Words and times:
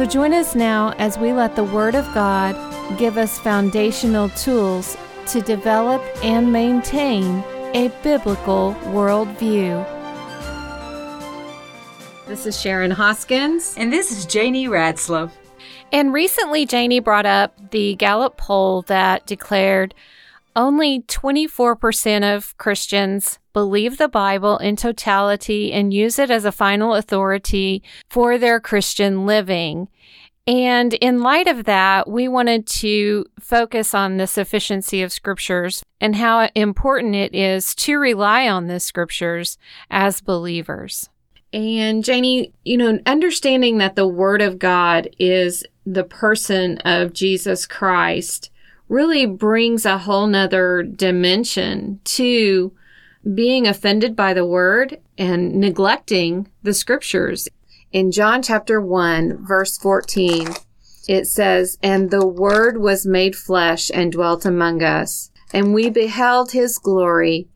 So 0.00 0.06
join 0.06 0.32
us 0.32 0.54
now 0.54 0.94
as 0.96 1.18
we 1.18 1.34
let 1.34 1.56
the 1.56 1.64
Word 1.64 1.94
of 1.94 2.06
God 2.14 2.56
give 2.98 3.18
us 3.18 3.38
foundational 3.38 4.30
tools 4.30 4.96
to 5.26 5.42
develop 5.42 6.02
and 6.24 6.50
maintain 6.50 7.44
a 7.74 7.92
biblical 8.02 8.74
worldview. 8.84 9.84
This 12.26 12.46
is 12.46 12.58
Sharon 12.58 12.90
Hoskins. 12.90 13.74
And 13.76 13.92
this 13.92 14.10
is 14.10 14.24
Janie 14.24 14.68
Ratzloff. 14.68 15.32
And 15.92 16.14
recently, 16.14 16.64
Janie 16.64 17.00
brought 17.00 17.26
up 17.26 17.52
the 17.70 17.94
Gallup 17.96 18.38
poll 18.38 18.80
that 18.86 19.26
declared 19.26 19.94
only 20.56 21.02
24% 21.02 22.36
of 22.36 22.56
Christians 22.58 23.38
believe 23.52 23.98
the 23.98 24.08
Bible 24.08 24.58
in 24.58 24.76
totality 24.76 25.72
and 25.72 25.92
use 25.92 26.18
it 26.18 26.30
as 26.30 26.44
a 26.44 26.52
final 26.52 26.94
authority 26.94 27.82
for 28.08 28.38
their 28.38 28.60
Christian 28.60 29.26
living. 29.26 29.88
And 30.46 30.94
in 30.94 31.20
light 31.20 31.46
of 31.46 31.64
that, 31.64 32.08
we 32.08 32.26
wanted 32.26 32.66
to 32.66 33.26
focus 33.38 33.94
on 33.94 34.16
the 34.16 34.26
sufficiency 34.26 35.02
of 35.02 35.12
scriptures 35.12 35.82
and 36.00 36.16
how 36.16 36.48
important 36.54 37.14
it 37.14 37.34
is 37.34 37.74
to 37.76 37.98
rely 37.98 38.48
on 38.48 38.66
the 38.66 38.80
scriptures 38.80 39.58
as 39.90 40.20
believers. 40.20 41.08
And 41.52 42.04
Janie, 42.04 42.52
you 42.64 42.76
know, 42.76 42.98
understanding 43.06 43.78
that 43.78 43.96
the 43.96 44.06
Word 44.06 44.40
of 44.40 44.58
God 44.58 45.08
is 45.18 45.64
the 45.84 46.04
person 46.04 46.78
of 46.78 47.12
Jesus 47.12 47.66
Christ 47.66 48.49
really 48.90 49.24
brings 49.24 49.86
a 49.86 49.98
whole 49.98 50.26
nother 50.26 50.82
dimension 50.82 52.00
to 52.04 52.72
being 53.34 53.66
offended 53.66 54.16
by 54.16 54.34
the 54.34 54.44
word 54.44 54.98
and 55.16 55.54
neglecting 55.54 56.50
the 56.64 56.74
scriptures. 56.74 57.48
In 57.92 58.10
John 58.10 58.42
chapter 58.42 58.80
1, 58.80 59.46
verse 59.46 59.78
14, 59.78 60.48
it 61.08 61.26
says, 61.26 61.78
And 61.82 62.10
the 62.10 62.26
word 62.26 62.78
was 62.78 63.06
made 63.06 63.36
flesh 63.36 63.90
and 63.94 64.10
dwelt 64.10 64.44
among 64.44 64.82
us, 64.82 65.30
and 65.52 65.72
we 65.72 65.88
beheld 65.88 66.50
his 66.50 66.76
glory, 66.78 67.48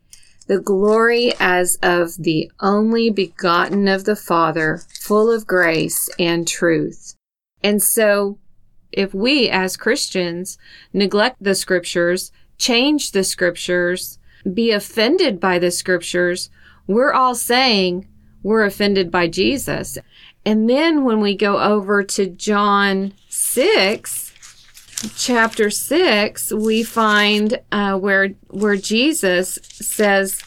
the 0.47 0.59
glory 0.59 1.33
as 1.39 1.77
of 1.83 2.15
the 2.17 2.49
only 2.61 3.09
begotten 3.09 3.89
of 3.89 4.05
the 4.05 4.15
Father, 4.15 4.81
full 5.01 5.29
of 5.29 5.47
grace 5.47 6.09
and 6.17 6.47
truth. 6.47 7.15
And 7.61 7.83
so, 7.83 8.37
if 8.95 9.13
we 9.13 9.49
as 9.49 9.77
Christians 9.77 10.57
neglect 10.93 11.43
the 11.43 11.53
scriptures, 11.53 12.31
change 12.57 13.11
the 13.11 13.23
scriptures, 13.23 14.17
be 14.53 14.71
offended 14.71 15.39
by 15.39 15.59
the 15.59 15.71
scriptures, 15.71 16.49
we're 16.87 17.13
all 17.13 17.35
saying 17.35 18.07
we're 18.41 18.63
offended 18.63 19.11
by 19.11 19.27
Jesus. 19.27 19.97
And 20.45 20.69
then 20.69 21.03
when 21.03 21.19
we 21.19 21.35
go 21.35 21.59
over 21.59 22.03
to 22.03 22.27
John 22.27 23.13
6, 23.27 24.33
chapter 25.17 25.69
6, 25.69 26.53
we 26.53 26.83
find 26.83 27.59
uh, 27.71 27.97
where 27.97 28.29
where 28.49 28.77
Jesus 28.77 29.59
says, 29.63 30.41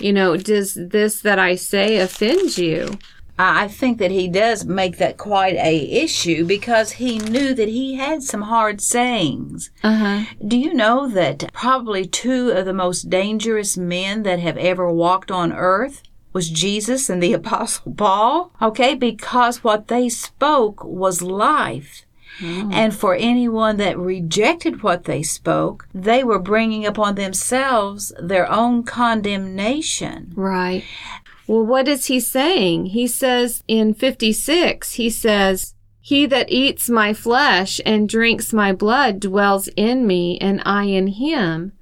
you 0.00 0.12
know, 0.12 0.36
does 0.36 0.74
this 0.74 1.20
that 1.20 1.38
I 1.38 1.54
say 1.54 1.98
offend 1.98 2.58
you? 2.58 2.98
I 3.38 3.66
think 3.66 3.98
that 3.98 4.12
he 4.12 4.28
does 4.28 4.64
make 4.64 4.98
that 4.98 5.16
quite 5.16 5.56
a 5.56 6.02
issue 6.02 6.44
because 6.44 6.92
he 6.92 7.18
knew 7.18 7.52
that 7.54 7.68
he 7.68 7.94
had 7.94 8.22
some 8.22 8.42
hard 8.42 8.80
sayings. 8.80 9.70
Uh-huh. 9.82 10.24
Do 10.46 10.56
you 10.56 10.72
know 10.72 11.08
that 11.08 11.52
probably 11.52 12.06
two 12.06 12.50
of 12.50 12.64
the 12.64 12.72
most 12.72 13.10
dangerous 13.10 13.76
men 13.76 14.22
that 14.22 14.38
have 14.38 14.56
ever 14.56 14.90
walked 14.90 15.32
on 15.32 15.52
earth 15.52 16.02
was 16.32 16.48
Jesus 16.48 17.10
and 17.10 17.22
the 17.22 17.32
apostle 17.40 17.92
Paul? 17.92 18.52
Okay, 18.62 18.94
because 18.94 19.64
what 19.64 19.88
they 19.88 20.08
spoke 20.08 20.84
was 20.84 21.20
life. 21.22 22.04
Oh. 22.42 22.70
And 22.72 22.94
for 22.94 23.14
anyone 23.14 23.76
that 23.76 23.96
rejected 23.96 24.82
what 24.82 25.04
they 25.04 25.22
spoke, 25.22 25.86
they 25.94 26.24
were 26.24 26.40
bringing 26.40 26.84
upon 26.84 27.14
themselves 27.14 28.12
their 28.20 28.50
own 28.50 28.82
condemnation. 28.82 30.32
Right. 30.34 30.84
Well, 31.46 31.64
what 31.64 31.88
is 31.88 32.06
he 32.06 32.20
saying? 32.20 32.86
He 32.86 33.06
says 33.06 33.62
in 33.68 33.94
56, 33.94 34.94
he 34.94 35.10
says, 35.10 35.74
He 36.00 36.26
that 36.26 36.50
eats 36.50 36.88
my 36.88 37.12
flesh 37.12 37.80
and 37.84 38.08
drinks 38.08 38.52
my 38.52 38.72
blood 38.72 39.20
dwells 39.20 39.68
in 39.76 40.06
me, 40.06 40.38
and 40.38 40.62
I 40.64 40.84
in 40.84 41.08
him. 41.08 41.72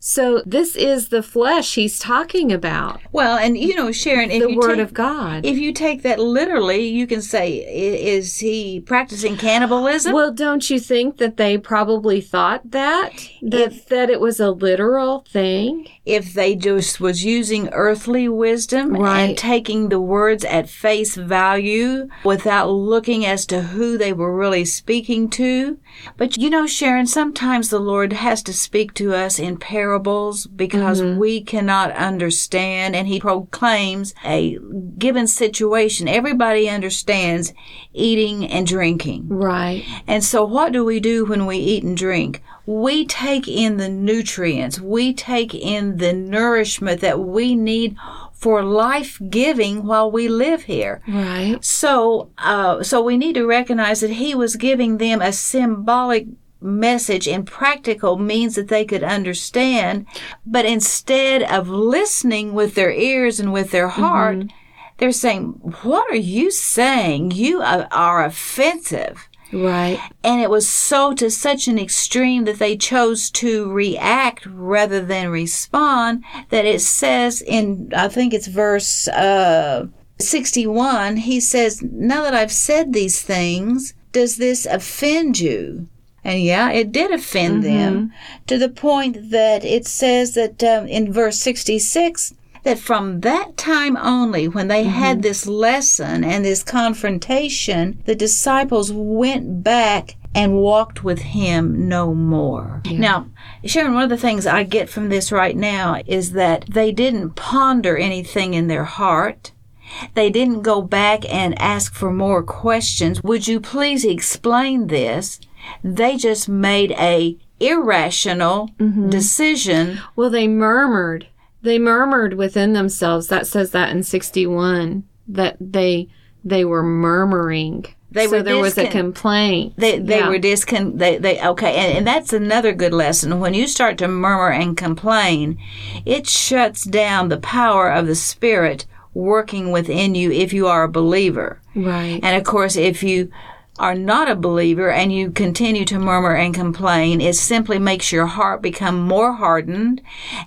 So 0.00 0.42
this 0.46 0.76
is 0.76 1.08
the 1.08 1.22
flesh 1.22 1.74
he's 1.74 1.98
talking 1.98 2.52
about. 2.52 3.00
Well, 3.10 3.36
and 3.36 3.58
you 3.58 3.74
know, 3.74 3.90
Sharon, 3.90 4.28
the 4.28 4.56
word 4.56 4.76
take, 4.76 4.84
of 4.84 4.94
God. 4.94 5.44
If 5.44 5.58
you 5.58 5.72
take 5.72 6.02
that 6.02 6.20
literally, 6.20 6.86
you 6.86 7.06
can 7.06 7.20
say, 7.20 7.56
is 7.58 8.38
he 8.38 8.80
practicing 8.80 9.36
cannibalism? 9.36 10.12
Well, 10.12 10.32
don't 10.32 10.70
you 10.70 10.78
think 10.78 11.16
that 11.16 11.36
they 11.36 11.58
probably 11.58 12.20
thought 12.20 12.70
that 12.70 13.28
that 13.42 13.72
if, 13.72 13.86
that 13.88 14.08
it 14.08 14.20
was 14.20 14.38
a 14.38 14.52
literal 14.52 15.24
thing? 15.28 15.88
If 16.06 16.32
they 16.32 16.54
just 16.54 17.00
was 17.00 17.24
using 17.24 17.68
earthly 17.70 18.28
wisdom 18.28 18.94
right. 18.94 19.20
and 19.20 19.38
taking 19.38 19.88
the 19.88 20.00
words 20.00 20.44
at 20.44 20.68
face 20.68 21.16
value 21.16 22.08
without 22.24 22.70
looking 22.70 23.26
as 23.26 23.44
to 23.46 23.62
who 23.62 23.98
they 23.98 24.12
were 24.12 24.34
really 24.34 24.64
speaking 24.64 25.28
to. 25.30 25.78
But 26.16 26.36
you 26.36 26.50
know, 26.50 26.66
Sharon, 26.66 27.06
sometimes 27.06 27.68
the 27.68 27.80
Lord 27.80 28.12
has 28.12 28.42
to 28.44 28.52
speak 28.52 28.94
to 28.94 29.14
us 29.14 29.38
in 29.38 29.56
parables 29.56 29.87
parables 29.88 30.46
because 30.46 31.00
mm-hmm. 31.00 31.18
we 31.18 31.40
cannot 31.40 31.90
understand. 31.92 32.94
And 32.94 33.08
he 33.08 33.20
proclaims 33.20 34.14
a 34.22 34.58
given 34.98 35.26
situation. 35.26 36.08
Everybody 36.08 36.68
understands 36.68 37.54
eating 37.94 38.46
and 38.46 38.66
drinking. 38.66 39.28
Right. 39.28 39.84
And 40.06 40.22
so 40.22 40.44
what 40.44 40.72
do 40.72 40.84
we 40.84 41.00
do 41.00 41.24
when 41.24 41.46
we 41.46 41.56
eat 41.56 41.84
and 41.84 41.96
drink? 41.96 42.42
We 42.66 43.06
take 43.06 43.48
in 43.48 43.78
the 43.78 43.88
nutrients. 43.88 44.78
We 44.78 45.14
take 45.14 45.54
in 45.54 45.96
the 45.96 46.12
nourishment 46.12 47.00
that 47.00 47.20
we 47.20 47.54
need 47.54 47.96
for 48.34 48.62
life 48.62 49.18
giving 49.30 49.86
while 49.86 50.10
we 50.10 50.28
live 50.28 50.64
here. 50.64 51.00
Right. 51.08 51.56
So, 51.64 52.30
uh, 52.36 52.82
so 52.82 53.02
we 53.02 53.16
need 53.16 53.36
to 53.36 53.46
recognize 53.46 54.00
that 54.00 54.10
he 54.10 54.34
was 54.34 54.56
giving 54.56 54.98
them 54.98 55.22
a 55.22 55.32
symbolic 55.32 56.26
message 56.60 57.28
in 57.28 57.44
practical 57.44 58.18
means 58.18 58.54
that 58.54 58.68
they 58.68 58.84
could 58.84 59.04
understand. 59.04 60.06
But 60.44 60.64
instead 60.64 61.42
of 61.42 61.68
listening 61.68 62.54
with 62.54 62.74
their 62.74 62.92
ears 62.92 63.38
and 63.40 63.52
with 63.52 63.70
their 63.70 63.88
heart, 63.88 64.38
mm-hmm. 64.38 64.56
they're 64.98 65.12
saying, 65.12 65.44
What 65.82 66.10
are 66.10 66.16
you 66.16 66.50
saying? 66.50 67.32
You 67.32 67.60
are, 67.62 67.88
are 67.90 68.24
offensive. 68.24 69.28
Right. 69.52 69.98
And 70.22 70.42
it 70.42 70.50
was 70.50 70.68
so 70.68 71.14
to 71.14 71.30
such 71.30 71.68
an 71.68 71.78
extreme 71.78 72.44
that 72.44 72.58
they 72.58 72.76
chose 72.76 73.30
to 73.30 73.70
react 73.70 74.44
rather 74.46 75.02
than 75.02 75.30
respond 75.30 76.24
that 76.50 76.66
it 76.66 76.82
says 76.82 77.40
in, 77.40 77.90
I 77.96 78.08
think 78.08 78.34
it's 78.34 78.46
verse 78.46 79.08
uh, 79.08 79.86
61, 80.18 81.18
he 81.18 81.40
says, 81.40 81.82
Now 81.82 82.22
that 82.22 82.34
I've 82.34 82.52
said 82.52 82.92
these 82.92 83.22
things, 83.22 83.94
does 84.12 84.36
this 84.36 84.66
offend 84.66 85.38
you? 85.38 85.88
And 86.24 86.42
yeah, 86.42 86.70
it 86.70 86.92
did 86.92 87.10
offend 87.10 87.62
mm-hmm. 87.62 87.76
them 87.76 88.12
to 88.46 88.58
the 88.58 88.68
point 88.68 89.30
that 89.30 89.64
it 89.64 89.86
says 89.86 90.34
that 90.34 90.62
um, 90.62 90.86
in 90.86 91.12
verse 91.12 91.38
66 91.38 92.34
that 92.64 92.78
from 92.78 93.20
that 93.20 93.56
time 93.56 93.96
only, 93.96 94.48
when 94.48 94.68
they 94.68 94.82
mm-hmm. 94.82 94.92
had 94.92 95.22
this 95.22 95.46
lesson 95.46 96.24
and 96.24 96.44
this 96.44 96.62
confrontation, 96.62 98.02
the 98.04 98.14
disciples 98.14 98.92
went 98.92 99.62
back 99.62 100.16
and 100.34 100.56
walked 100.56 101.02
with 101.02 101.20
him 101.20 101.88
no 101.88 102.14
more. 102.14 102.82
Yeah. 102.84 102.98
Now, 102.98 103.26
Sharon, 103.64 103.94
one 103.94 104.04
of 104.04 104.10
the 104.10 104.18
things 104.18 104.46
I 104.46 104.64
get 104.64 104.88
from 104.88 105.08
this 105.08 105.32
right 105.32 105.56
now 105.56 106.02
is 106.06 106.32
that 106.32 106.66
they 106.68 106.92
didn't 106.92 107.30
ponder 107.30 107.96
anything 107.96 108.54
in 108.54 108.68
their 108.68 108.84
heart. 108.84 109.52
They 110.14 110.28
didn't 110.28 110.62
go 110.62 110.82
back 110.82 111.24
and 111.32 111.58
ask 111.58 111.94
for 111.94 112.12
more 112.12 112.42
questions. 112.42 113.22
Would 113.22 113.48
you 113.48 113.58
please 113.58 114.04
explain 114.04 114.88
this? 114.88 115.40
They 115.82 116.16
just 116.16 116.48
made 116.48 116.92
a 116.92 117.36
irrational 117.60 118.68
mm-hmm. 118.78 119.10
decision. 119.10 120.00
Well, 120.16 120.30
they 120.30 120.48
murmured. 120.48 121.26
They 121.62 121.78
murmured 121.78 122.34
within 122.34 122.72
themselves. 122.72 123.28
That 123.28 123.46
says 123.46 123.72
that 123.72 123.90
in 123.90 124.02
61 124.02 125.04
that 125.26 125.56
they 125.60 126.08
they 126.44 126.64
were 126.64 126.82
murmuring. 126.82 127.86
They 128.10 128.24
so 128.26 128.38
were 128.38 128.42
there 128.42 128.56
was 128.56 128.78
a 128.78 128.88
complaint. 128.88 129.74
They 129.76 129.98
they 129.98 130.20
Yeah. 130.20 130.28
were 130.30 130.38
discon 130.38 130.98
they, 130.98 131.18
they 131.18 131.40
okay 131.42 131.74
and, 131.74 131.98
and 131.98 132.06
that's 132.06 132.32
another 132.32 132.72
good 132.72 132.94
lesson. 132.94 133.38
When 133.40 133.54
you 133.54 133.66
start 133.66 133.98
to 133.98 134.08
murmur 134.08 134.50
and 134.50 134.76
complain, 134.76 135.58
it 136.06 136.26
shuts 136.26 136.84
down 136.84 137.28
the 137.28 137.38
power 137.38 137.90
of 137.90 138.06
the 138.06 138.14
spirit 138.14 138.86
working 139.12 139.72
within 139.72 140.14
you 140.14 140.30
if 140.30 140.52
you 140.52 140.66
are 140.66 140.84
a 140.84 140.88
believer. 140.88 141.60
right. 141.74 142.20
And 142.22 142.36
of 142.36 142.44
course 142.44 142.76
if 142.76 143.02
you 143.02 143.30
are 143.78 143.94
not 143.94 144.30
a 144.30 144.36
believer 144.36 144.90
and 144.90 145.12
you 145.12 145.30
continue 145.30 145.84
to 145.86 145.98
murmur 145.98 146.34
and 146.34 146.54
complain, 146.54 147.20
it 147.20 147.34
simply 147.34 147.78
makes 147.78 148.12
your 148.12 148.26
heart 148.26 148.62
become 148.62 149.00
more 149.00 149.34
hardened 149.34 150.02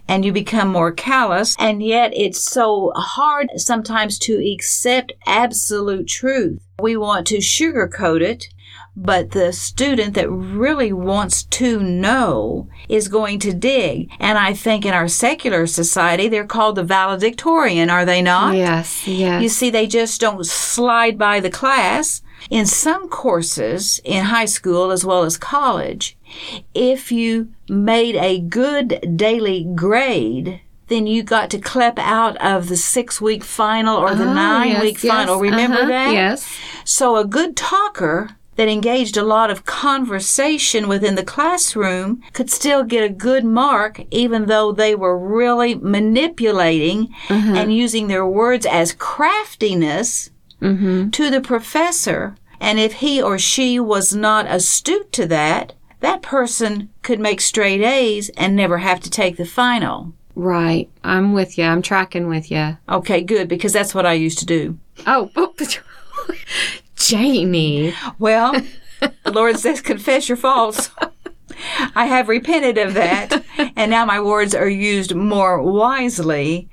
and 0.07 0.25
you 0.25 0.31
become 0.31 0.67
more 0.67 0.91
callous. 0.91 1.55
And 1.59 1.83
yet 1.83 2.11
it's 2.15 2.41
so 2.41 2.91
hard 2.95 3.49
sometimes 3.57 4.17
to 4.19 4.33
accept 4.53 5.13
absolute 5.25 6.07
truth. 6.07 6.61
We 6.79 6.97
want 6.97 7.27
to 7.27 7.37
sugarcoat 7.37 8.21
it. 8.21 8.47
But 8.93 9.31
the 9.31 9.53
student 9.53 10.15
that 10.15 10.29
really 10.29 10.91
wants 10.91 11.43
to 11.43 11.79
know 11.81 12.67
is 12.89 13.07
going 13.07 13.39
to 13.39 13.53
dig. 13.53 14.11
And 14.19 14.37
I 14.37 14.53
think 14.53 14.85
in 14.85 14.93
our 14.93 15.07
secular 15.07 15.65
society, 15.65 16.27
they're 16.27 16.45
called 16.45 16.75
the 16.75 16.83
valedictorian, 16.83 17.89
are 17.89 18.03
they 18.03 18.21
not? 18.21 18.55
yes. 18.55 19.07
Yes. 19.07 19.41
You 19.41 19.47
see, 19.47 19.69
they 19.69 19.87
just 19.87 20.19
don't 20.19 20.45
slide 20.45 21.17
by 21.17 21.39
the 21.39 21.49
class. 21.49 22.21
In 22.49 22.65
some 22.65 23.07
courses 23.07 23.99
in 24.03 24.25
high 24.25 24.45
school 24.45 24.91
as 24.91 25.05
well 25.05 25.23
as 25.23 25.37
college, 25.37 26.17
if 26.73 27.11
you 27.11 27.49
made 27.69 28.15
a 28.15 28.39
good 28.39 29.15
daily 29.15 29.63
grade, 29.75 30.61
then 30.87 31.07
you 31.07 31.23
got 31.23 31.49
to 31.51 31.59
clip 31.59 31.97
out 31.99 32.35
of 32.37 32.67
the 32.67 32.75
six 32.75 33.21
week 33.21 33.43
final 33.43 33.97
or 33.97 34.13
the 34.15 34.27
Ah, 34.27 34.33
nine 34.33 34.69
yes, 34.69 34.81
week 34.81 35.03
yes, 35.03 35.13
final. 35.13 35.39
Remember 35.39 35.79
uh-huh, 35.79 35.87
that? 35.87 36.13
Yes. 36.13 36.57
So 36.83 37.15
a 37.15 37.25
good 37.25 37.55
talker 37.55 38.35
that 38.57 38.67
engaged 38.67 39.15
a 39.15 39.23
lot 39.23 39.49
of 39.49 39.65
conversation 39.65 40.87
within 40.89 41.15
the 41.15 41.23
classroom 41.23 42.21
could 42.33 42.49
still 42.51 42.83
get 42.83 43.03
a 43.03 43.09
good 43.09 43.45
mark 43.45 44.01
even 44.11 44.47
though 44.47 44.71
they 44.73 44.93
were 44.93 45.17
really 45.17 45.75
manipulating 45.75 47.13
and 47.29 47.73
using 47.73 48.07
their 48.07 48.27
words 48.27 48.65
as 48.65 48.93
craftiness 48.93 50.29
Mm-hmm. 50.61 51.09
to 51.09 51.29
the 51.29 51.41
professor. 51.41 52.35
And 52.59 52.79
if 52.79 52.93
he 52.93 53.21
or 53.21 53.39
she 53.39 53.79
was 53.79 54.15
not 54.15 54.45
astute 54.45 55.11
to 55.13 55.25
that, 55.27 55.73
that 56.01 56.21
person 56.21 56.89
could 57.01 57.19
make 57.19 57.41
straight 57.41 57.81
A's 57.81 58.29
and 58.37 58.55
never 58.55 58.79
have 58.79 58.99
to 59.01 59.09
take 59.09 59.37
the 59.37 59.45
final. 59.45 60.13
Right. 60.35 60.89
I'm 61.03 61.33
with 61.33 61.57
you. 61.57 61.65
I'm 61.65 61.81
tracking 61.81 62.27
with 62.27 62.51
you. 62.51 62.77
Okay, 62.87 63.21
good, 63.21 63.47
because 63.47 63.73
that's 63.73 63.95
what 63.95 64.05
I 64.05 64.13
used 64.13 64.39
to 64.39 64.45
do. 64.45 64.77
Oh, 65.05 65.31
oh 65.35 65.53
Janie. 66.95 67.93
Well, 68.19 68.53
the 68.99 69.31
Lord 69.31 69.57
says, 69.57 69.81
confess 69.81 70.29
your 70.29 70.37
faults. 70.37 70.91
I 71.95 72.05
have 72.05 72.27
repented 72.29 72.77
of 72.77 72.93
that, 72.95 73.43
and 73.75 73.91
now 73.91 74.05
my 74.05 74.19
words 74.19 74.53
are 74.55 74.69
used 74.69 75.13
more 75.15 75.61
wisely 75.61 76.69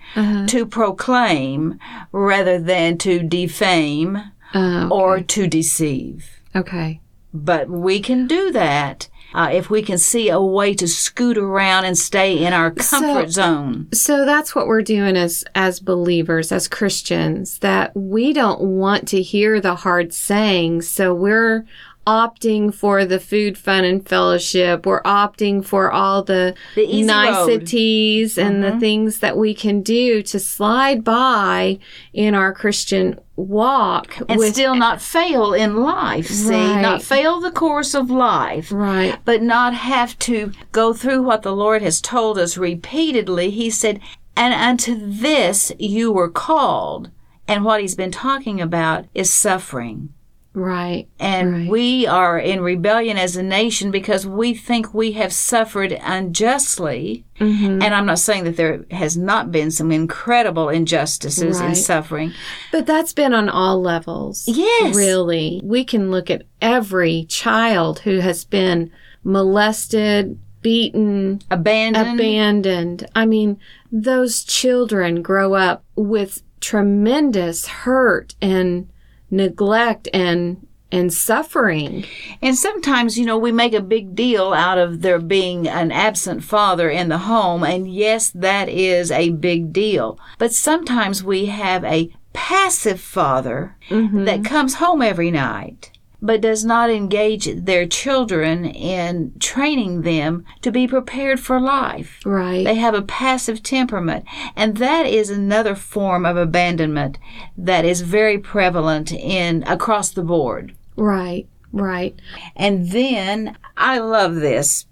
to 0.46 0.66
proclaim 0.66 1.78
rather 2.12 2.58
than 2.58 2.98
to 2.98 3.22
defame 3.22 4.18
Uh, 4.54 4.88
or 4.90 5.20
to 5.20 5.46
deceive. 5.46 6.40
okay. 6.56 7.00
But 7.34 7.68
we 7.68 8.00
can 8.00 8.26
do 8.26 8.50
that 8.52 9.08
uh, 9.34 9.50
if 9.52 9.68
we 9.68 9.82
can 9.82 9.98
see 9.98 10.30
a 10.30 10.40
way 10.40 10.72
to 10.72 10.88
scoot 10.88 11.36
around 11.36 11.84
and 11.84 11.98
stay 11.98 12.42
in 12.42 12.54
our 12.54 12.70
comfort 12.70 13.28
zone. 13.30 13.88
So 13.92 14.24
that's 14.24 14.54
what 14.54 14.66
we're 14.66 14.80
doing 14.80 15.14
as 15.18 15.44
as 15.54 15.78
believers, 15.80 16.50
as 16.50 16.66
Christians, 16.66 17.58
that 17.58 17.94
we 17.94 18.32
don't 18.32 18.62
want 18.62 19.06
to 19.08 19.20
hear 19.20 19.60
the 19.60 19.74
hard 19.74 20.14
sayings. 20.14 20.88
So 20.88 21.12
we're 21.12 21.66
opting 22.08 22.72
for 22.74 23.04
the 23.04 23.20
food, 23.20 23.58
fun, 23.58 23.84
and 23.84 24.08
fellowship. 24.08 24.86
We're 24.86 25.02
opting 25.02 25.62
for 25.64 25.92
all 25.92 26.22
the, 26.22 26.54
The 26.74 26.82
easy 26.82 27.02
road. 27.12 27.18
Mm-hmm. 27.18 27.46
niceties 27.46 28.38
and 28.38 28.64
the 28.64 28.78
things 28.80 29.18
that 29.18 29.36
we 29.36 29.52
can 29.54 29.82
do 29.82 30.22
to 30.22 30.38
slide 30.40 31.04
by 31.04 31.78
in 32.14 32.34
our 32.34 32.54
Christian 32.54 33.20
walk. 33.36 34.16
And 34.28 34.38
with- 34.38 34.54
still 34.54 34.74
not 34.74 35.02
fail 35.02 35.52
in 35.52 35.76
life. 35.76 36.28
See, 36.28 36.50
Right. 36.54 36.80
not 36.80 37.02
fail 37.02 37.40
the 37.40 37.50
course 37.52 37.94
of 37.94 38.10
life. 38.10 38.72
right. 38.72 39.18
but 39.26 39.42
not 39.42 39.74
have 39.74 40.18
to 40.20 40.52
go 40.72 40.92
through 40.94 41.22
what 41.22 41.42
the 41.42 41.54
Lord 41.54 41.82
has 41.82 42.00
told 42.00 42.38
us 42.38 42.56
repeatedly. 42.56 43.50
He 43.50 43.68
said, 43.70 44.00
And 44.36 44.54
unto 44.54 44.96
this 44.98 45.72
you 45.78 46.10
were 46.10 46.30
called. 46.30 47.10
And 47.46 47.64
what 47.64 47.80
he's 47.80 47.94
been 47.94 48.10
talking 48.12 48.60
about 48.60 49.06
is 49.14 49.32
suffering. 49.32 50.10
Right. 50.58 51.06
And 51.20 51.52
Right. 51.52 51.68
we 51.70 52.06
are 52.06 52.36
in 52.38 52.60
rebellion 52.62 53.16
as 53.16 53.36
a 53.36 53.42
nation 53.42 53.90
because 53.92 54.26
we 54.26 54.54
think 54.54 54.92
we 54.92 55.12
have 55.12 55.32
suffered 55.32 55.92
unjustly. 56.02 57.24
Mm-hmm. 57.38 57.80
And 57.82 57.94
I'm 57.94 58.06
not 58.06 58.18
saying 58.18 58.42
that 58.44 58.56
there 58.56 58.84
has 58.90 59.16
not 59.16 59.52
been 59.52 59.70
some 59.70 59.92
incredible 59.92 60.68
injustices 60.68 61.60
and 61.60 61.76
suffering. 61.76 62.32
But 62.72 62.86
that's 62.86 63.12
been 63.12 63.32
on 63.32 63.48
all 63.48 63.80
levels. 63.80 64.44
Yes. 64.48 64.96
Really. 64.96 65.60
We 65.62 65.84
can 65.84 66.10
look 66.10 66.28
at 66.30 66.42
every 66.60 67.24
child 67.28 68.00
who 68.00 68.18
has 68.18 68.44
been 68.44 68.90
molested, 69.22 70.38
beaten, 70.62 71.40
Abandoned. 71.50 72.18
abandoned. 72.18 73.06
I 73.14 73.26
mean, 73.26 73.58
those 73.92 74.42
children 74.42 75.22
grow 75.22 75.54
up 75.54 75.84
with 75.94 76.42
tremendous 76.60 77.66
hurt 77.68 78.34
and 78.42 78.88
neglect 79.30 80.08
and 80.12 80.66
and 80.90 81.12
suffering. 81.12 82.04
And 82.40 82.56
sometimes, 82.56 83.18
you 83.18 83.26
know, 83.26 83.36
we 83.36 83.52
make 83.52 83.74
a 83.74 83.82
big 83.82 84.14
deal 84.14 84.54
out 84.54 84.78
of 84.78 85.02
there 85.02 85.18
being 85.18 85.68
an 85.68 85.92
absent 85.92 86.42
father 86.42 86.88
in 86.88 87.10
the 87.10 87.18
home. 87.18 87.62
And 87.62 87.92
yes, 87.92 88.30
that 88.30 88.70
is 88.70 89.10
a 89.10 89.30
big 89.30 89.70
deal. 89.72 90.18
But 90.38 90.54
sometimes 90.54 91.22
we 91.22 91.46
have 91.46 91.84
a 91.84 92.10
passive 92.32 93.00
father 93.00 93.76
mm-hmm. 93.90 94.24
that 94.24 94.44
comes 94.44 94.76
home 94.76 95.02
every 95.02 95.30
night 95.30 95.90
but 96.20 96.40
does 96.40 96.64
not 96.64 96.90
engage 96.90 97.46
their 97.54 97.86
children 97.86 98.64
in 98.64 99.32
training 99.38 100.02
them 100.02 100.44
to 100.62 100.70
be 100.72 100.86
prepared 100.88 101.38
for 101.40 101.60
life. 101.60 102.18
Right. 102.24 102.64
They 102.64 102.74
have 102.74 102.94
a 102.94 103.02
passive 103.02 103.62
temperament. 103.62 104.24
And 104.56 104.78
that 104.78 105.06
is 105.06 105.30
another 105.30 105.74
form 105.76 106.26
of 106.26 106.36
abandonment 106.36 107.18
that 107.56 107.84
is 107.84 108.00
very 108.00 108.38
prevalent 108.38 109.12
in 109.12 109.62
across 109.64 110.10
the 110.10 110.22
board. 110.24 110.74
right. 110.96 111.46
Right. 111.70 112.18
And 112.56 112.92
then 112.92 113.56
I 113.76 113.98
love 113.98 114.36
this 114.36 114.86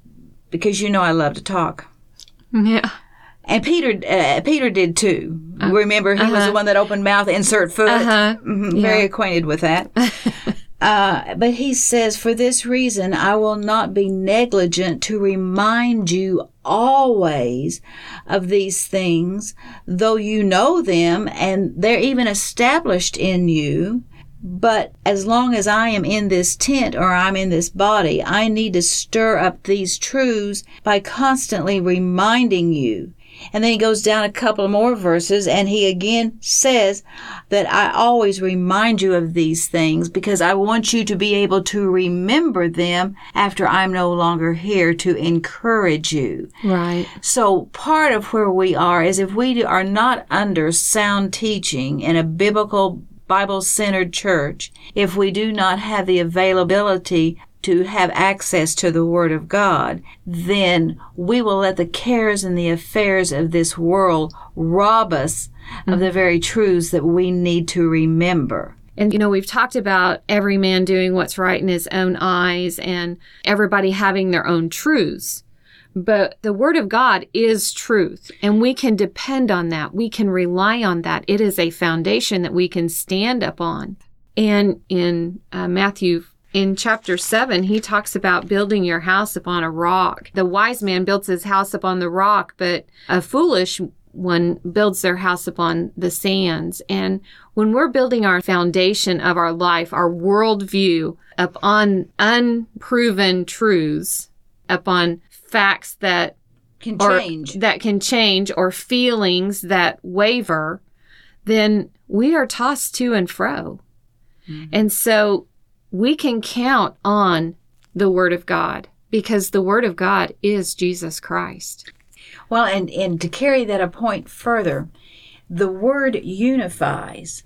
because 0.50 0.78
you 0.82 0.90
know 0.90 1.00
I 1.00 1.12
love 1.12 1.32
to 1.34 1.42
talk. 1.42 1.86
Yeah. 2.52 2.90
And 3.44 3.64
Peter, 3.64 3.98
uh, 4.06 4.42
Peter 4.42 4.68
did 4.68 4.94
too. 4.94 5.40
Remember, 5.58 6.14
he 6.14 6.30
was 6.30 6.44
the 6.46 6.52
one 6.52 6.66
that 6.66 6.76
opened 6.76 7.02
mouth, 7.02 7.28
insert 7.28 7.72
foot. 7.72 7.88
Uh-huh. 7.88 8.36
Mhm, 8.46 8.82
Very 8.82 9.04
acquainted 9.04 9.46
with 9.46 9.62
that. 9.62 9.90
uh, 10.80 11.34
but 11.36 11.54
he 11.54 11.72
says, 11.72 12.16
for 12.16 12.34
this 12.34 12.66
reason, 12.66 13.14
I 13.14 13.36
will 13.36 13.56
not 13.56 13.94
be 13.94 14.10
negligent 14.10 15.02
to 15.04 15.18
remind 15.18 16.10
you 16.10 16.50
always 16.64 17.80
of 18.26 18.48
these 18.48 18.86
things, 18.86 19.54
though 19.86 20.16
you 20.16 20.44
know 20.44 20.82
them 20.82 21.28
and 21.28 21.72
they're 21.76 22.00
even 22.00 22.26
established 22.26 23.16
in 23.16 23.48
you. 23.48 24.04
But 24.42 24.92
as 25.04 25.26
long 25.26 25.54
as 25.54 25.66
I 25.66 25.88
am 25.88 26.04
in 26.04 26.28
this 26.28 26.54
tent 26.54 26.94
or 26.94 27.12
I'm 27.12 27.36
in 27.36 27.48
this 27.48 27.70
body, 27.70 28.22
I 28.22 28.48
need 28.48 28.74
to 28.74 28.82
stir 28.82 29.38
up 29.38 29.62
these 29.62 29.98
truths 29.98 30.62
by 30.84 31.00
constantly 31.00 31.80
reminding 31.80 32.72
you. 32.72 33.14
And 33.52 33.62
then 33.62 33.72
he 33.72 33.78
goes 33.78 34.02
down 34.02 34.24
a 34.24 34.32
couple 34.32 34.68
more 34.68 34.94
verses 34.94 35.46
and 35.46 35.68
he 35.68 35.88
again 35.88 36.38
says 36.40 37.02
that 37.48 37.72
I 37.72 37.92
always 37.92 38.40
remind 38.40 39.02
you 39.02 39.14
of 39.14 39.34
these 39.34 39.68
things 39.68 40.08
because 40.08 40.40
I 40.40 40.54
want 40.54 40.92
you 40.92 41.04
to 41.04 41.16
be 41.16 41.34
able 41.34 41.62
to 41.64 41.88
remember 41.90 42.68
them 42.68 43.16
after 43.34 43.66
I'm 43.66 43.92
no 43.92 44.12
longer 44.12 44.54
here 44.54 44.94
to 44.94 45.16
encourage 45.16 46.12
you. 46.12 46.50
Right. 46.64 47.06
So 47.20 47.66
part 47.66 48.12
of 48.12 48.32
where 48.32 48.50
we 48.50 48.74
are 48.74 49.02
is 49.02 49.18
if 49.18 49.34
we 49.34 49.62
are 49.64 49.84
not 49.84 50.26
under 50.30 50.72
sound 50.72 51.32
teaching 51.32 52.00
in 52.00 52.16
a 52.16 52.24
biblical 52.24 53.02
Bible 53.26 53.60
centered 53.60 54.12
church, 54.12 54.72
if 54.94 55.16
we 55.16 55.30
do 55.32 55.52
not 55.52 55.80
have 55.80 56.06
the 56.06 56.20
availability 56.20 57.42
to 57.66 57.82
have 57.82 58.10
access 58.14 58.76
to 58.76 58.92
the 58.92 59.04
Word 59.04 59.32
of 59.32 59.48
God, 59.48 60.00
then 60.24 61.00
we 61.16 61.42
will 61.42 61.58
let 61.58 61.76
the 61.76 61.86
cares 61.86 62.44
and 62.44 62.56
the 62.56 62.70
affairs 62.70 63.32
of 63.32 63.50
this 63.50 63.76
world 63.76 64.32
rob 64.54 65.12
us 65.12 65.48
of 65.88 65.98
the 65.98 66.12
very 66.12 66.38
truths 66.38 66.90
that 66.90 67.04
we 67.04 67.32
need 67.32 67.66
to 67.66 67.88
remember. 67.88 68.76
And, 68.96 69.12
you 69.12 69.18
know, 69.18 69.28
we've 69.28 69.46
talked 69.46 69.74
about 69.74 70.22
every 70.28 70.56
man 70.56 70.84
doing 70.84 71.12
what's 71.12 71.38
right 71.38 71.60
in 71.60 71.66
his 71.66 71.88
own 71.88 72.14
eyes 72.16 72.78
and 72.78 73.18
everybody 73.44 73.90
having 73.90 74.30
their 74.30 74.46
own 74.46 74.70
truths. 74.70 75.42
But 75.96 76.38
the 76.42 76.52
Word 76.52 76.76
of 76.76 76.88
God 76.88 77.26
is 77.34 77.72
truth, 77.72 78.30
and 78.42 78.60
we 78.60 78.74
can 78.74 78.94
depend 78.94 79.50
on 79.50 79.70
that. 79.70 79.92
We 79.92 80.08
can 80.08 80.30
rely 80.30 80.84
on 80.84 81.02
that. 81.02 81.24
It 81.26 81.40
is 81.40 81.58
a 81.58 81.70
foundation 81.70 82.42
that 82.42 82.54
we 82.54 82.68
can 82.68 82.88
stand 82.88 83.42
up 83.42 83.60
on. 83.60 83.96
And 84.36 84.82
in 84.88 85.40
uh, 85.50 85.66
Matthew 85.66 86.24
in 86.56 86.74
chapter 86.74 87.18
7, 87.18 87.64
he 87.64 87.80
talks 87.80 88.16
about 88.16 88.48
building 88.48 88.82
your 88.82 89.00
house 89.00 89.36
upon 89.36 89.62
a 89.62 89.70
rock. 89.70 90.30
The 90.32 90.46
wise 90.46 90.82
man 90.82 91.04
builds 91.04 91.26
his 91.26 91.44
house 91.44 91.74
upon 91.74 91.98
the 91.98 92.08
rock, 92.08 92.54
but 92.56 92.86
a 93.10 93.20
foolish 93.20 93.78
one 94.12 94.54
builds 94.72 95.02
their 95.02 95.16
house 95.16 95.46
upon 95.46 95.92
the 95.98 96.10
sands. 96.10 96.80
And 96.88 97.20
when 97.52 97.72
we're 97.72 97.88
building 97.88 98.24
our 98.24 98.40
foundation 98.40 99.20
of 99.20 99.36
our 99.36 99.52
life, 99.52 99.92
our 99.92 100.08
worldview 100.08 101.18
upon 101.36 102.08
unproven 102.18 103.44
truths, 103.44 104.30
upon 104.66 105.20
facts 105.28 105.96
that 105.96 106.38
Can 106.80 106.98
change. 106.98 107.52
that 107.56 107.80
can 107.80 108.00
change 108.00 108.50
or 108.56 108.70
feelings 108.72 109.60
that 109.60 109.98
waver, 110.02 110.80
then 111.44 111.90
we 112.08 112.34
are 112.34 112.46
tossed 112.46 112.94
to 112.94 113.12
and 113.12 113.28
fro. 113.28 113.78
Mm-hmm. 114.48 114.70
And 114.72 114.90
so 114.90 115.48
we 115.90 116.16
can 116.16 116.40
count 116.40 116.96
on 117.04 117.54
the 117.94 118.10
Word 118.10 118.32
of 118.32 118.46
God 118.46 118.88
because 119.10 119.50
the 119.50 119.62
Word 119.62 119.84
of 119.84 119.96
God 119.96 120.34
is 120.42 120.74
Jesus 120.74 121.20
Christ. 121.20 121.92
Well, 122.48 122.64
and, 122.64 122.90
and 122.90 123.20
to 123.20 123.28
carry 123.28 123.64
that 123.64 123.80
a 123.80 123.88
point 123.88 124.28
further, 124.28 124.88
the 125.48 125.68
word 125.68 126.16
unifies, 126.16 127.44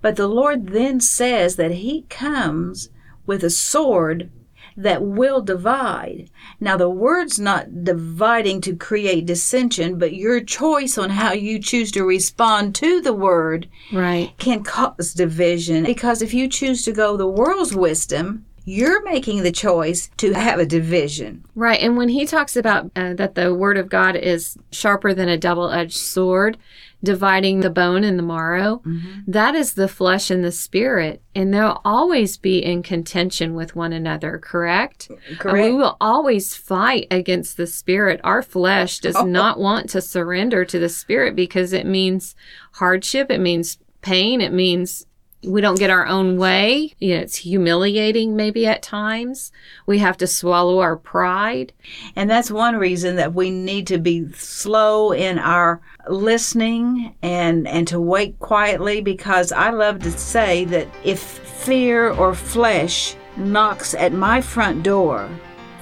but 0.00 0.16
the 0.16 0.28
Lord 0.28 0.68
then 0.68 1.00
says 1.00 1.56
that 1.56 1.72
He 1.72 2.02
comes 2.08 2.90
with 3.26 3.44
a 3.44 3.50
sword 3.50 4.30
that 4.76 5.02
will 5.02 5.40
divide. 5.40 6.30
Now, 6.60 6.76
the 6.76 6.90
word's 6.90 7.38
not 7.38 7.84
dividing 7.84 8.60
to 8.62 8.76
create 8.76 9.26
dissension, 9.26 9.98
but 9.98 10.14
your 10.14 10.40
choice 10.40 10.98
on 10.98 11.10
how 11.10 11.32
you 11.32 11.58
choose 11.58 11.90
to 11.92 12.04
respond 12.04 12.74
to 12.76 13.00
the 13.00 13.12
word 13.14 13.68
Right. 13.92 14.32
can 14.38 14.62
cause 14.62 15.14
division 15.14 15.84
because 15.84 16.22
if 16.22 16.32
you 16.34 16.48
choose 16.48 16.82
to 16.84 16.92
go 16.92 17.16
the 17.16 17.26
world's 17.26 17.74
wisdom, 17.74 18.44
you're 18.64 19.02
making 19.02 19.42
the 19.42 19.50
choice 19.50 20.10
to 20.18 20.32
have 20.32 20.58
a 20.58 20.66
division. 20.66 21.42
Right. 21.54 21.80
And 21.80 21.96
when 21.96 22.08
he 22.10 22.26
talks 22.26 22.56
about 22.56 22.90
uh, 22.94 23.14
that 23.14 23.34
the 23.34 23.54
Word 23.54 23.78
of 23.78 23.88
God 23.88 24.14
is 24.14 24.56
sharper 24.70 25.14
than 25.14 25.28
a 25.28 25.38
double 25.38 25.70
edged 25.70 25.96
sword, 25.96 26.58
dividing 27.02 27.60
the 27.60 27.70
bone 27.70 28.04
and 28.04 28.18
the 28.18 28.22
marrow, 28.22 28.82
mm-hmm. 28.84 29.20
that 29.26 29.54
is 29.54 29.74
the 29.74 29.88
flesh 29.88 30.30
and 30.30 30.44
the 30.44 30.52
spirit. 30.52 31.22
And 31.34 31.52
they'll 31.54 31.80
always 31.84 32.36
be 32.36 32.58
in 32.58 32.82
contention 32.82 33.54
with 33.54 33.74
one 33.74 33.92
another, 33.92 34.38
correct? 34.38 35.10
And 35.44 35.72
we 35.72 35.78
will 35.78 35.96
always 36.00 36.54
fight 36.54 37.06
against 37.10 37.56
the 37.56 37.66
spirit. 37.66 38.20
Our 38.24 38.42
flesh 38.42 38.98
does 38.98 39.22
not 39.24 39.58
want 39.58 39.88
to 39.90 40.00
surrender 40.00 40.64
to 40.64 40.78
the 40.78 40.88
spirit 40.88 41.34
because 41.34 41.72
it 41.72 41.86
means 41.86 42.34
hardship, 42.72 43.30
it 43.30 43.40
means 43.40 43.78
pain, 44.02 44.40
it 44.40 44.52
means 44.52 45.06
we 45.42 45.60
don't 45.60 45.78
get 45.78 45.90
our 45.90 46.06
own 46.06 46.36
way. 46.36 46.94
You 46.98 47.14
know, 47.14 47.22
it's 47.22 47.36
humiliating 47.36 48.36
maybe 48.36 48.66
at 48.66 48.82
times. 48.82 49.52
We 49.86 49.98
have 49.98 50.16
to 50.18 50.26
swallow 50.26 50.80
our 50.80 50.96
pride. 50.96 51.72
And 52.14 52.28
that's 52.28 52.50
one 52.50 52.76
reason 52.76 53.16
that 53.16 53.34
we 53.34 53.50
need 53.50 53.86
to 53.88 53.98
be 53.98 54.30
slow 54.32 55.12
in 55.12 55.38
our 55.38 55.80
listening 56.08 57.14
and 57.22 57.66
and 57.68 57.86
to 57.88 58.00
wait 58.00 58.38
quietly 58.38 59.00
because 59.00 59.52
I 59.52 59.70
love 59.70 60.00
to 60.00 60.10
say 60.10 60.64
that 60.66 60.88
if 61.04 61.20
fear 61.20 62.10
or 62.10 62.34
flesh 62.34 63.16
knocks 63.36 63.94
at 63.94 64.12
my 64.12 64.40
front 64.40 64.82
door, 64.82 65.28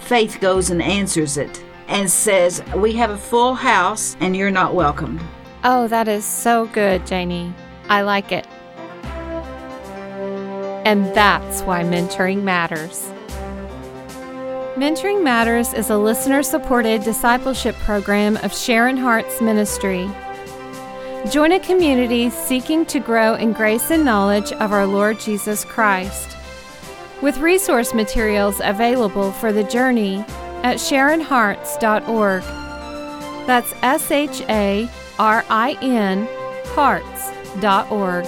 faith 0.01 0.39
goes 0.41 0.71
and 0.71 0.83
answers 0.83 1.37
it 1.37 1.65
and 1.89 2.11
says, 2.11 2.63
"We 2.77 2.93
have 2.95 3.11
a 3.11 3.19
full 3.19 3.55
house 3.55 4.17
and 4.21 4.37
you're 4.37 4.51
not 4.51 4.75
welcome." 4.75 5.19
Oh, 5.65 5.89
that 5.89 6.07
is 6.07 6.25
so 6.25 6.67
good, 6.67 7.07
Janie. 7.07 7.53
I 7.89 8.03
like 8.03 8.31
it. 8.31 8.47
And 10.85 11.07
that's 11.15 11.63
why 11.63 11.83
mentoring 11.83 12.43
matters. 12.43 13.11
Mentoring 14.79 15.25
Matters 15.25 15.75
is 15.75 15.91
a 15.91 15.99
listener 15.99 16.41
supported 16.41 17.03
discipleship 17.03 17.75
program 17.81 18.37
of 18.37 18.53
Sharin 18.53 18.97
Hearts 18.97 19.41
ministry. 19.41 20.09
Join 21.33 21.51
a 21.51 21.59
community 21.59 22.31
seeking 22.31 22.87
to 22.87 23.01
grow 23.01 23.35
in 23.35 23.53
grace 23.53 23.91
and 23.91 24.05
knowledge 24.05 24.53
of 24.53 24.73
our 24.73 24.87
Lord 24.87 25.19
Jesus 25.19 25.65
Christ. 25.65 26.37
With 27.21 27.39
resource 27.39 27.93
materials 27.93 28.61
available 28.63 29.33
for 29.33 29.53
the 29.53 29.65
journey 29.65 30.19
at 30.63 30.77
sharinhearts.org. 30.77 32.43
That's 33.49 33.75
S 33.83 34.11
H 34.13 34.43
A 34.49 34.89
R 35.19 35.45
I 35.51 35.77
N 35.83 36.29
hearts.org. 36.77 38.27